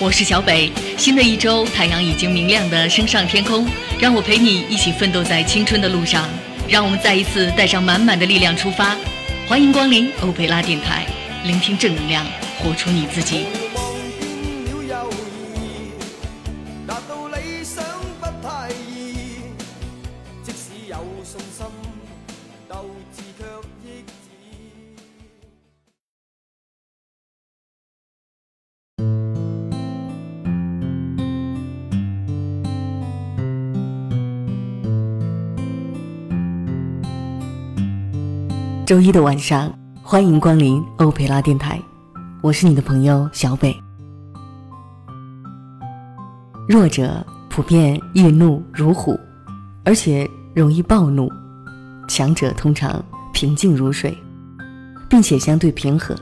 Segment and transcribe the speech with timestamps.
[0.00, 3.66] 我是小北，新的一周，太阳已经明亮的升上天空，
[3.98, 6.28] 让我陪你一起奋斗在青春的路上，
[6.68, 8.96] 让我们再一次带上满满的力量出发。
[9.48, 11.04] 欢迎光临欧贝拉电台，
[11.44, 12.24] 聆听正能量，
[12.58, 13.46] 活出你自己。
[38.86, 39.70] 周一的晚上，
[40.02, 41.78] 欢迎光临欧佩拉电台，
[42.40, 43.76] 我是你的朋友小北。
[46.66, 49.20] 弱者普遍易怒如虎，
[49.84, 50.26] 而且
[50.58, 51.28] 容易暴怒；
[52.08, 53.00] 强者通常
[53.32, 54.18] 平静如水，
[55.08, 56.16] 并且相对平和。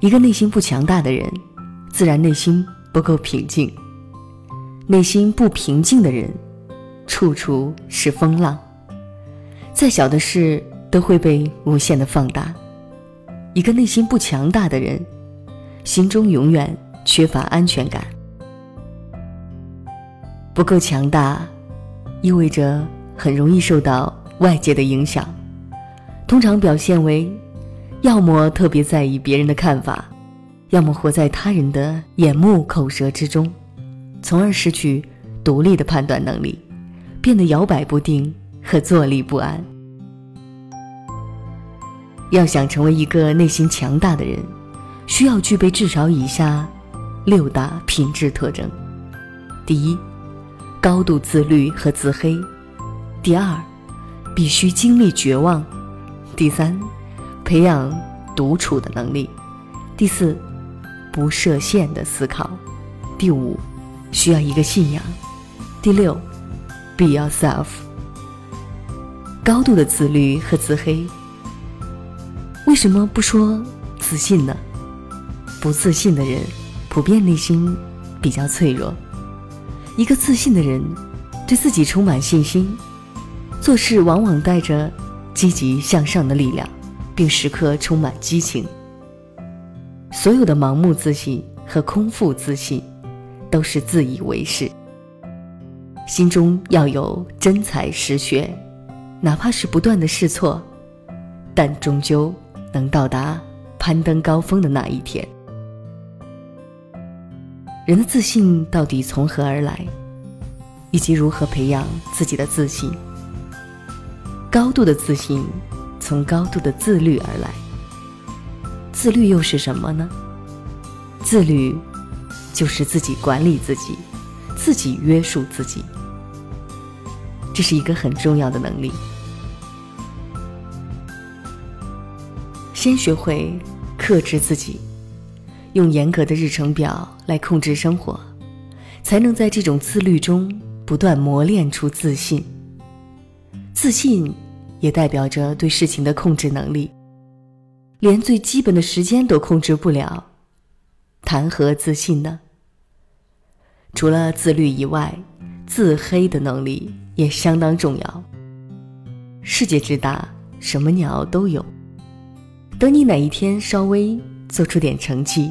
[0.00, 1.26] 一个内心不强大的人，
[1.90, 3.66] 自然内心不够平静；
[4.86, 6.30] 内心不平静的人，
[7.06, 8.58] 处处是风浪。
[9.72, 12.52] 再小的事都会被无限的放大。
[13.54, 15.00] 一个内心不强大的人，
[15.82, 18.04] 心中永远缺乏安全感。
[20.52, 21.40] 不够强大，
[22.24, 22.82] 意味着
[23.14, 25.28] 很容易受到外界的影响，
[26.26, 27.30] 通常表现为，
[28.00, 30.02] 要么特别在意别人的看法，
[30.70, 33.52] 要么活在他人的眼目口舌之中，
[34.22, 35.04] 从而失去
[35.44, 36.58] 独立的判断能力，
[37.20, 38.34] 变得摇摆不定。
[38.66, 39.62] 和坐立不安。
[42.30, 44.38] 要想成为一个内心强大的人，
[45.06, 46.66] 需要具备至少以下
[47.26, 48.66] 六大品质特征：
[49.66, 49.98] 第一，
[50.84, 52.38] 高度自律和自黑；
[53.22, 53.58] 第二，
[54.36, 55.64] 必须经历绝望；
[56.36, 56.78] 第三，
[57.42, 57.90] 培养
[58.36, 59.26] 独处的能力；
[59.96, 60.38] 第四，
[61.10, 62.50] 不设限的思考；
[63.16, 63.58] 第五，
[64.12, 65.02] 需要一个信仰；
[65.80, 66.20] 第六
[66.98, 67.64] ，be yourself。
[69.42, 71.06] 高度的自律和自黑，
[72.66, 73.58] 为什么不说
[73.98, 74.54] 自信呢？
[75.62, 76.42] 不自信的人
[76.90, 77.74] 普遍内心
[78.20, 78.94] 比较脆弱，
[79.96, 80.82] 一个自信的人
[81.46, 82.76] 对自己充满信心，
[83.60, 84.90] 做事往往带着
[85.32, 86.68] 积极向上的力量，
[87.14, 88.66] 并时刻充满激情。
[90.12, 92.82] 所有的盲目自信和空腹自信，
[93.50, 94.70] 都是自以为是。
[96.06, 98.50] 心中要有真才实学。
[99.20, 100.60] 哪怕是不断的试错，
[101.54, 102.34] 但终究
[102.72, 103.40] 能到达
[103.78, 105.26] 攀登高峰的那一天。
[107.86, 109.78] 人的自信到底从何而来，
[110.90, 112.90] 以及如何培养自己的自信？
[114.50, 115.44] 高度的自信
[116.00, 117.50] 从高度的自律而来。
[118.90, 120.08] 自律又是什么呢？
[121.22, 121.76] 自律
[122.54, 123.98] 就是自己管理自己，
[124.56, 125.84] 自己约束自己。
[127.52, 128.90] 这是一个很重要的能力。
[132.72, 133.58] 先学会
[133.98, 134.80] 克制自己，
[135.74, 138.18] 用严格的日程表来控制生活，
[139.02, 140.50] 才能在这种自律中
[140.86, 142.44] 不断磨练出自信。
[143.72, 144.32] 自信
[144.80, 146.90] 也代表着对事情的控制能力。
[148.00, 150.24] 连最基本的时间都控制不了，
[151.22, 152.38] 谈何自信呢？
[153.94, 155.16] 除了自律以外，
[155.66, 158.24] 自黑的能力也相当重要。
[159.40, 160.28] 世界之大，
[160.60, 161.64] 什么鸟都有。
[162.78, 164.18] 等你哪一天稍微
[164.48, 165.50] 做出点成绩，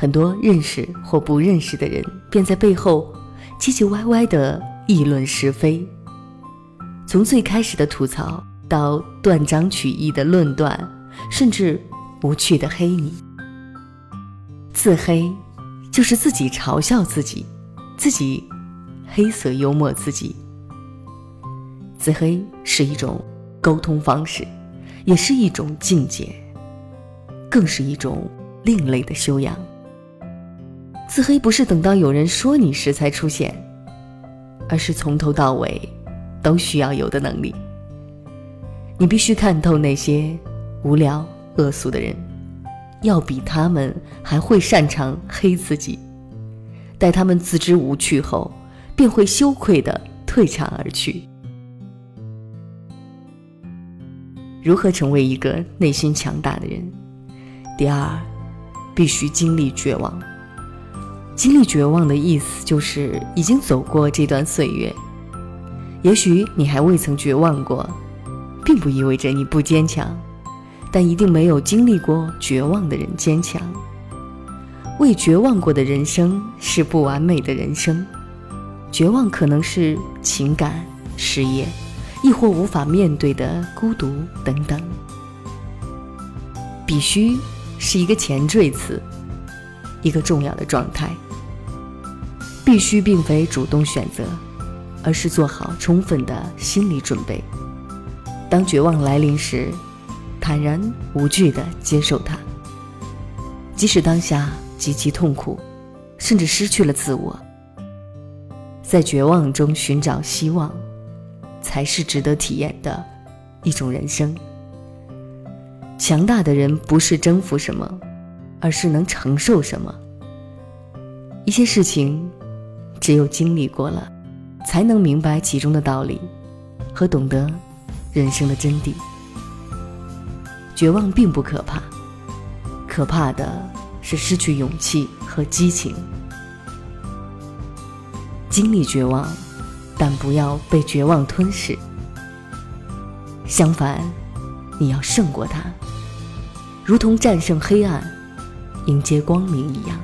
[0.00, 2.00] 很多认识或不认识的人
[2.30, 3.12] 便在背后
[3.60, 5.84] 唧唧歪歪的议论是非。
[7.04, 10.88] 从最开始的吐槽到断章取义的论断，
[11.32, 11.82] 甚至
[12.22, 13.12] 无趣的黑你。
[14.72, 15.28] 自黑
[15.90, 17.44] 就是自己嘲笑自己，
[17.96, 18.44] 自己
[19.08, 20.36] 黑色幽默自己。
[21.98, 23.20] 自黑是一种
[23.60, 24.46] 沟通方式，
[25.04, 26.32] 也是一种境界。
[27.50, 28.30] 更是一种
[28.62, 29.56] 另类的修养。
[31.08, 33.52] 自黑不是等到有人说你时才出现，
[34.68, 35.80] 而是从头到尾
[36.42, 37.54] 都需要有的能力。
[38.98, 40.36] 你必须看透那些
[40.84, 41.26] 无聊
[41.56, 42.14] 恶俗的人，
[43.00, 45.98] 要比他们还会擅长黑自己。
[46.98, 48.52] 待他们自知无趣后，
[48.94, 51.26] 便会羞愧的退场而去。
[54.62, 56.92] 如何成为一个内心强大的人？
[57.78, 58.20] 第二，
[58.94, 60.20] 必须经历绝望。
[61.38, 64.92] 经历绝望的意思就是已经走过这段岁月。
[66.02, 67.88] 也许你还未曾绝望过，
[68.64, 70.18] 并不意味着你不坚强，
[70.90, 73.62] 但一定没有经历过绝望的人坚强。
[74.98, 78.04] 未绝望过的人生是不完美的人生，
[78.90, 80.84] 绝望可能是情感、
[81.16, 81.68] 事业，
[82.20, 84.12] 亦或无法面对的孤独
[84.44, 84.80] 等等。
[86.84, 87.38] 必须
[87.78, 89.00] 是一个前缀词，
[90.02, 91.08] 一个重要的状态。
[92.68, 94.22] 必须并非主动选择，
[95.02, 97.42] 而是做好充分的心理准备。
[98.50, 99.72] 当绝望来临时，
[100.38, 100.78] 坦然
[101.14, 102.36] 无惧地接受它，
[103.74, 105.58] 即使当下极其痛苦，
[106.18, 107.34] 甚至失去了自我，
[108.82, 110.70] 在绝望中寻找希望，
[111.62, 113.02] 才是值得体验的
[113.62, 114.36] 一种人生。
[115.96, 117.98] 强大的人不是征服什么，
[118.60, 119.94] 而是能承受什么。
[121.46, 122.30] 一些事情，
[123.00, 124.10] 只有经历过了，
[124.66, 126.20] 才能明白其中的道理，
[126.94, 127.50] 和懂得
[128.12, 128.92] 人生的真谛。
[130.74, 131.82] 绝望并不可怕，
[132.86, 133.60] 可怕的
[134.00, 135.94] 是失去勇气和激情。
[138.48, 139.26] 经历绝望，
[139.96, 141.76] 但不要被绝望吞噬。
[143.46, 144.00] 相反，
[144.78, 145.62] 你要胜过它。
[146.84, 148.02] 如同战胜黑暗，
[148.86, 149.98] 迎接光明一样。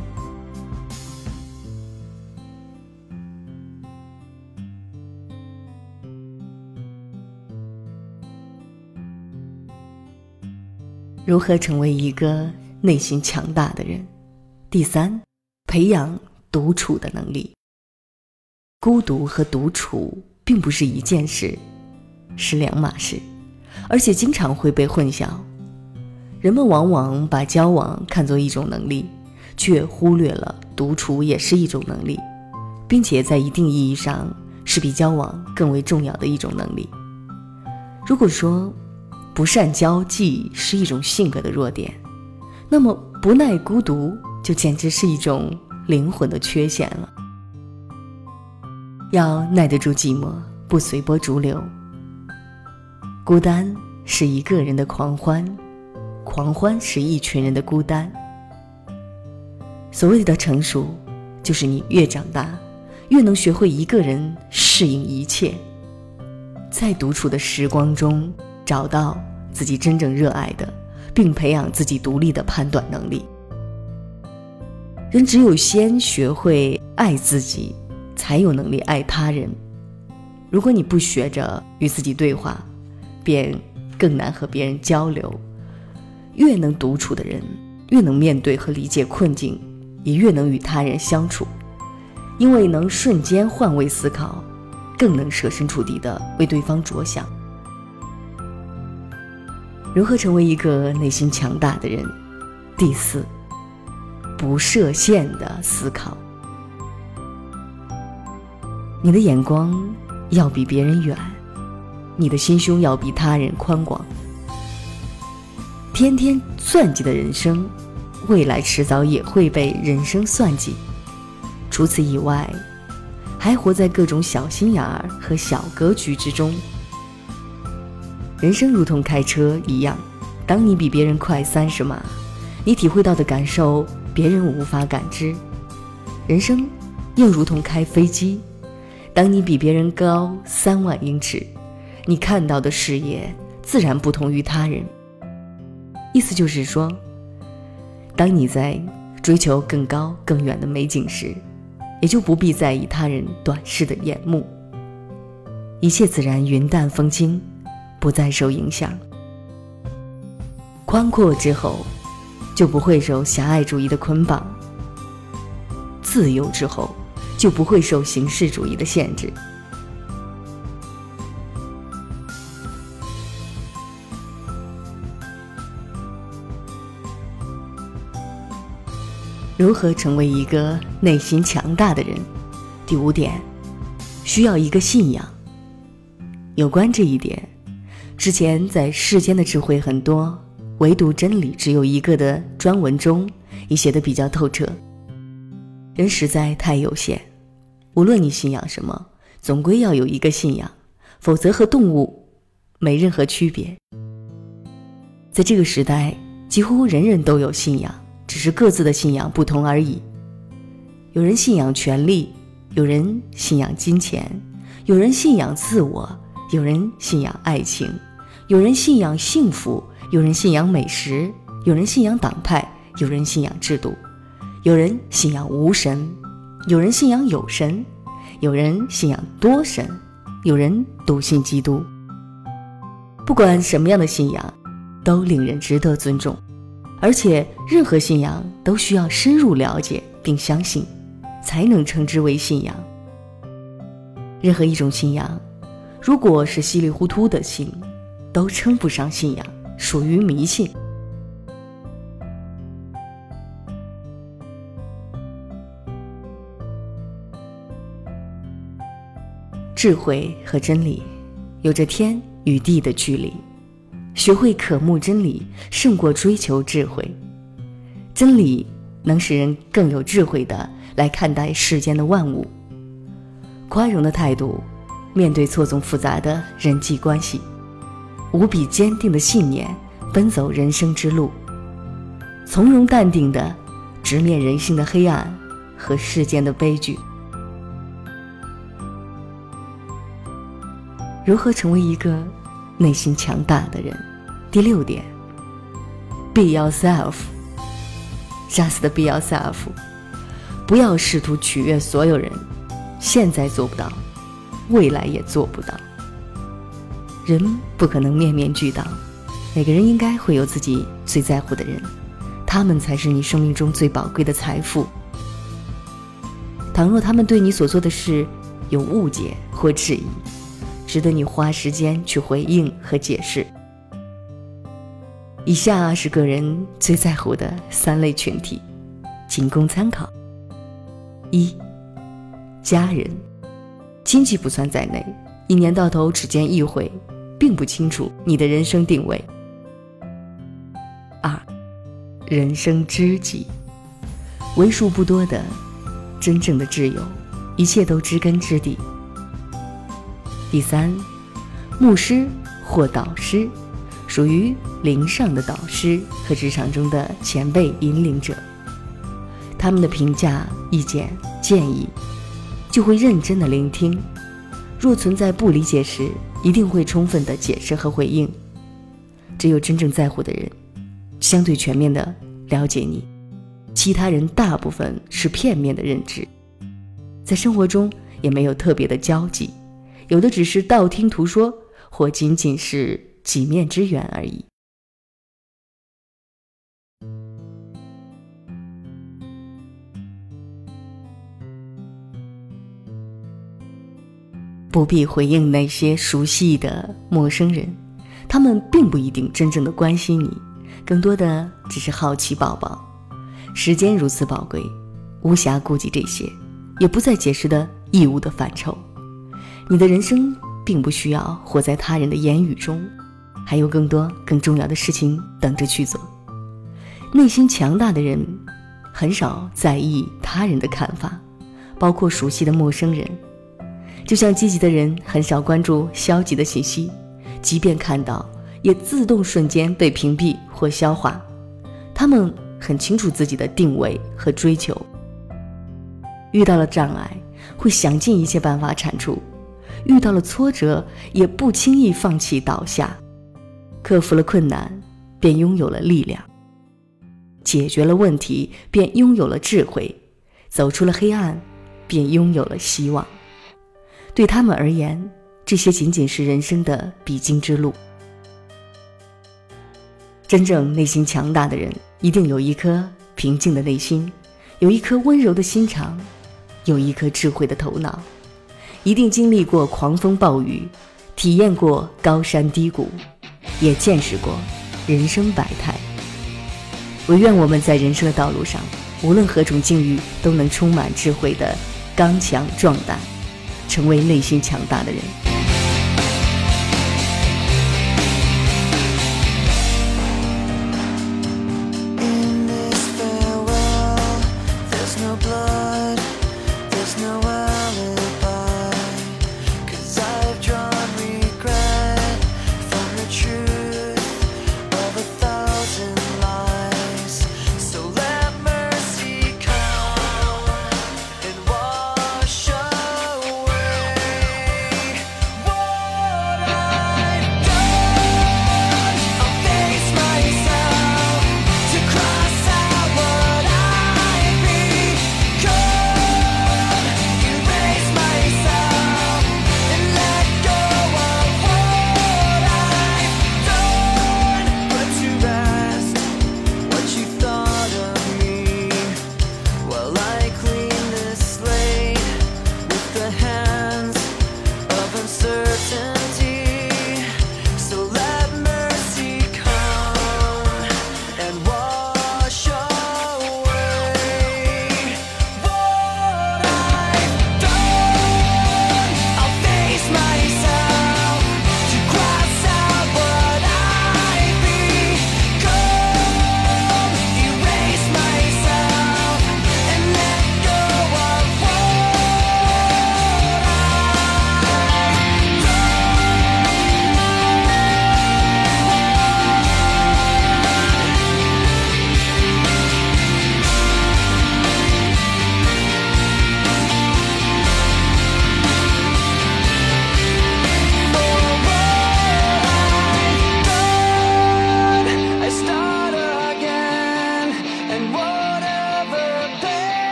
[11.26, 12.50] 如何成为一个
[12.82, 14.06] 内心强大的人？
[14.68, 15.22] 第三，
[15.66, 16.18] 培养
[16.52, 17.50] 独处的能力。
[18.78, 21.58] 孤独和独处并不是一件事，
[22.36, 23.18] 是两码事，
[23.88, 25.26] 而且经常会被混淆。
[26.42, 29.06] 人们往往把交往看作一种能力，
[29.56, 32.20] 却忽略了独处也是一种能力，
[32.86, 34.30] 并且在一定意义上
[34.66, 36.86] 是比交往更为重要的一种能力。
[38.06, 38.70] 如果说
[39.34, 41.92] 不善交际是一种性格的弱点，
[42.68, 45.50] 那么不耐孤独就简直是一种
[45.88, 47.10] 灵魂的缺陷了。
[49.10, 50.32] 要耐得住寂寞，
[50.68, 51.62] 不随波逐流。
[53.24, 55.44] 孤单是一个人的狂欢。
[56.24, 58.10] 狂欢是一群人的孤单。
[59.92, 60.86] 所谓的成熟，
[61.42, 62.58] 就是你越长大，
[63.10, 65.54] 越能学会一个人适应一切，
[66.70, 68.32] 在独处的时光中
[68.64, 69.16] 找到
[69.52, 70.72] 自己真正热爱的，
[71.12, 73.24] 并培养自己独立的判断能力。
[75.10, 77.74] 人只有先学会爱自己，
[78.16, 79.48] 才有能力爱他人。
[80.50, 82.60] 如果你不学着与自己对话，
[83.22, 83.56] 便
[83.98, 85.32] 更难和别人交流。
[86.34, 87.40] 越能独处的人，
[87.90, 89.60] 越能面对和理解困境，
[90.02, 91.46] 也越能与他人相处，
[92.38, 94.42] 因为能瞬间换位思考，
[94.98, 97.24] 更能设身处地的为对方着想。
[99.94, 102.04] 如何成为一个内心强大的人？
[102.76, 103.24] 第四，
[104.36, 106.16] 不设限的思考。
[109.00, 109.72] 你的眼光
[110.30, 111.16] 要比别人远，
[112.16, 114.04] 你的心胸要比他人宽广。
[115.92, 117.64] 天天算计的人生，
[118.26, 120.74] 未来迟早也会被人生算计。
[121.70, 122.52] 除此以外，
[123.38, 126.52] 还活在各种小心眼儿和小格局之中。
[128.44, 129.96] 人生如同开车一样，
[130.46, 132.04] 当你比别人快三十码，
[132.62, 135.34] 你体会到的感受别人无法感知。
[136.26, 136.68] 人生
[137.16, 138.38] 又如同开飞机，
[139.14, 141.42] 当你比别人高三万英尺，
[142.04, 144.84] 你看到的视野自然不同于他人。
[146.12, 146.92] 意思就是说，
[148.14, 148.78] 当你在
[149.22, 151.34] 追求更高更远的美景时，
[152.02, 154.46] 也就不必在意他人短视的眼目，
[155.80, 157.40] 一切自然云淡风轻，
[158.04, 158.92] 不再受影响。
[160.84, 161.86] 宽阔之后，
[162.54, 164.42] 就不会受狭隘主义的捆绑；
[166.02, 166.94] 自由之后，
[167.38, 169.32] 就不会受形式主义的限制。
[179.56, 182.18] 如何成为一个内心强大的人？
[182.84, 183.40] 第五点，
[184.24, 185.24] 需要一个信仰。
[186.54, 187.48] 有关这一点，
[188.16, 190.38] 之前在《世间的智慧很多，
[190.78, 193.28] 唯独真理只有一个》的专文中，
[193.68, 194.66] 已写得比较透彻。
[195.94, 197.20] 人实在太有限，
[197.94, 199.06] 无论你信仰什么，
[199.40, 200.70] 总归要有一个信仰，
[201.20, 202.26] 否则和动物
[202.78, 203.76] 没任何区别。
[205.30, 206.16] 在这个时代，
[206.48, 207.94] 几乎人人都有信仰。
[208.26, 210.00] 只是各自的信仰不同而已。
[211.12, 212.30] 有人信仰权力，
[212.74, 214.28] 有人信仰金钱，
[214.86, 216.08] 有人信仰自我，
[216.50, 217.86] 有人信仰爱情，
[218.48, 221.32] 有人信仰幸福，有人信仰美食，
[221.64, 222.66] 有人信仰党派，
[222.98, 223.94] 有人信仰制度，
[224.62, 226.08] 有人信仰无神，
[226.68, 227.84] 有人信仰有神，
[228.40, 229.88] 有人信仰多神，
[230.44, 231.82] 有人笃信基督。
[233.26, 234.54] 不管什么样的信仰，
[235.02, 236.36] 都令人值得尊重，
[237.00, 240.86] 而且任何信仰都需要深入了解并相信。
[241.44, 242.74] 才能称之为信仰。
[244.40, 245.38] 任何一种信仰，
[246.00, 247.70] 如果是稀里糊涂的信，
[248.34, 249.46] 都称不上信仰，
[249.78, 250.68] 属于迷信。
[259.76, 261.00] 智慧和真理，
[261.62, 263.32] 有着天与地的距离。
[264.16, 267.08] 学会渴慕真理，胜过追求智慧。
[268.12, 268.66] 真理
[269.04, 270.68] 能使人更有智慧的。
[270.96, 272.46] 来看待世间的万物，
[273.68, 274.60] 宽容的态度，
[275.12, 277.40] 面对错综复杂的人际关系，
[278.34, 279.72] 无比坚定的信念，
[280.12, 281.30] 奔走人生之路，
[282.44, 283.54] 从容淡定的
[284.02, 285.32] 直面人性的黑暗
[285.78, 286.98] 和世间的悲剧。
[291.24, 292.20] 如何成为一个
[292.76, 293.96] 内心强大的人？
[294.50, 295.04] 第六点
[296.34, 299.54] ，Be yourself，just be yourself。
[300.66, 302.32] 不要试图取悦所有人，
[302.98, 303.92] 现在做不到，
[304.70, 305.72] 未来也做不到。
[307.26, 308.84] 人不可能面面俱到，
[309.54, 311.80] 每个人应该会有自己最在乎的人，
[312.46, 314.86] 他们才是你生命中最宝贵的财富。
[316.74, 318.26] 倘若他们对你所做的事
[318.68, 320.02] 有误解或质疑，
[320.86, 323.46] 值得你花时间去回应和解释。
[325.46, 328.60] 以下是个人最在乎的三类群体，
[329.28, 330.08] 仅供参考。
[331.30, 331.56] 一，
[332.62, 333.10] 家人，
[334.04, 335.04] 亲戚不算在内，
[335.46, 336.90] 一年到头只见一回，
[337.38, 339.22] 并不清楚你的人生定位。
[341.22, 341.40] 二，
[342.26, 343.46] 人生知己，
[344.56, 345.42] 为数不多的
[346.20, 347.00] 真正的挚友，
[347.56, 348.78] 一切都知根知底。
[350.50, 350.94] 第三，
[351.80, 352.26] 牧师
[352.64, 353.48] 或导师，
[354.06, 358.34] 属于灵上的导师和职场中的前辈引领者。
[359.58, 361.10] 他们的评价、意见、
[361.42, 361.88] 建议，
[362.70, 363.98] 就会认真的聆听。
[364.84, 366.10] 若存在不理解时，
[366.42, 368.30] 一定会充分的解释和回应。
[369.38, 370.46] 只有真正在乎的人，
[371.20, 372.14] 相对全面的
[372.48, 373.02] 了解你，
[373.72, 376.28] 其他人大部分是片面的认知，
[377.24, 379.48] 在生活中也没有特别的交集，
[380.08, 381.50] 有的只是道听途说，
[381.88, 384.44] 或仅仅是几面之缘而已。
[394.74, 397.72] 不必回应那些熟悉的陌生人，
[398.26, 400.36] 他们并不一定真正的关心你，
[400.84, 402.84] 更多的只是好奇宝宝。
[403.54, 404.60] 时间如此宝贵，
[405.22, 406.28] 无暇顾及这些，
[406.80, 408.76] 也不在解释的义务的范畴。
[409.68, 410.34] 你的人生
[410.66, 412.84] 并不需要活在他人的言语中，
[413.46, 416.00] 还有更多更重要的事情等着去做。
[417.12, 418.26] 内心强大的人，
[418.92, 421.16] 很少在意他人的看法，
[421.78, 423.08] 包括熟悉的陌生人。
[424.04, 426.90] 就像积极的人很少关注消极的信息，
[427.40, 428.28] 即便看到，
[428.62, 431.20] 也自动瞬间被屏蔽或消化。
[431.94, 434.74] 他们很清楚自己的定位和追求。
[436.32, 437.16] 遇到了障碍，
[437.56, 439.14] 会想尽一切办法铲除；
[439.86, 442.96] 遇到了挫折，也不轻易放弃倒下。
[443.82, 444.70] 克服了困难，
[445.20, 446.20] 便拥有了力量；
[447.44, 449.94] 解决了问题，便拥有了智慧；
[450.48, 451.40] 走出了黑暗，
[451.86, 453.06] 便拥有了希望。
[454.14, 455.10] 对他们而言，
[455.44, 457.74] 这些仅仅是人生的必经之路。
[460.28, 464.10] 真正内心强大的人，一定有一颗平静的内心，
[464.60, 465.98] 有一颗温柔的心肠，
[466.64, 468.00] 有一颗智慧的头脑，
[468.84, 470.68] 一定经历过狂风暴雨，
[471.16, 472.88] 体验过高山低谷，
[473.60, 474.38] 也见识过
[474.86, 475.74] 人生百态。
[477.08, 478.60] 唯愿我们在人生的道路上，
[479.02, 481.52] 无论何种境遇，都能充满智慧的
[481.96, 482.96] 刚强壮胆。
[483.68, 485.23] 成为内心强大的人。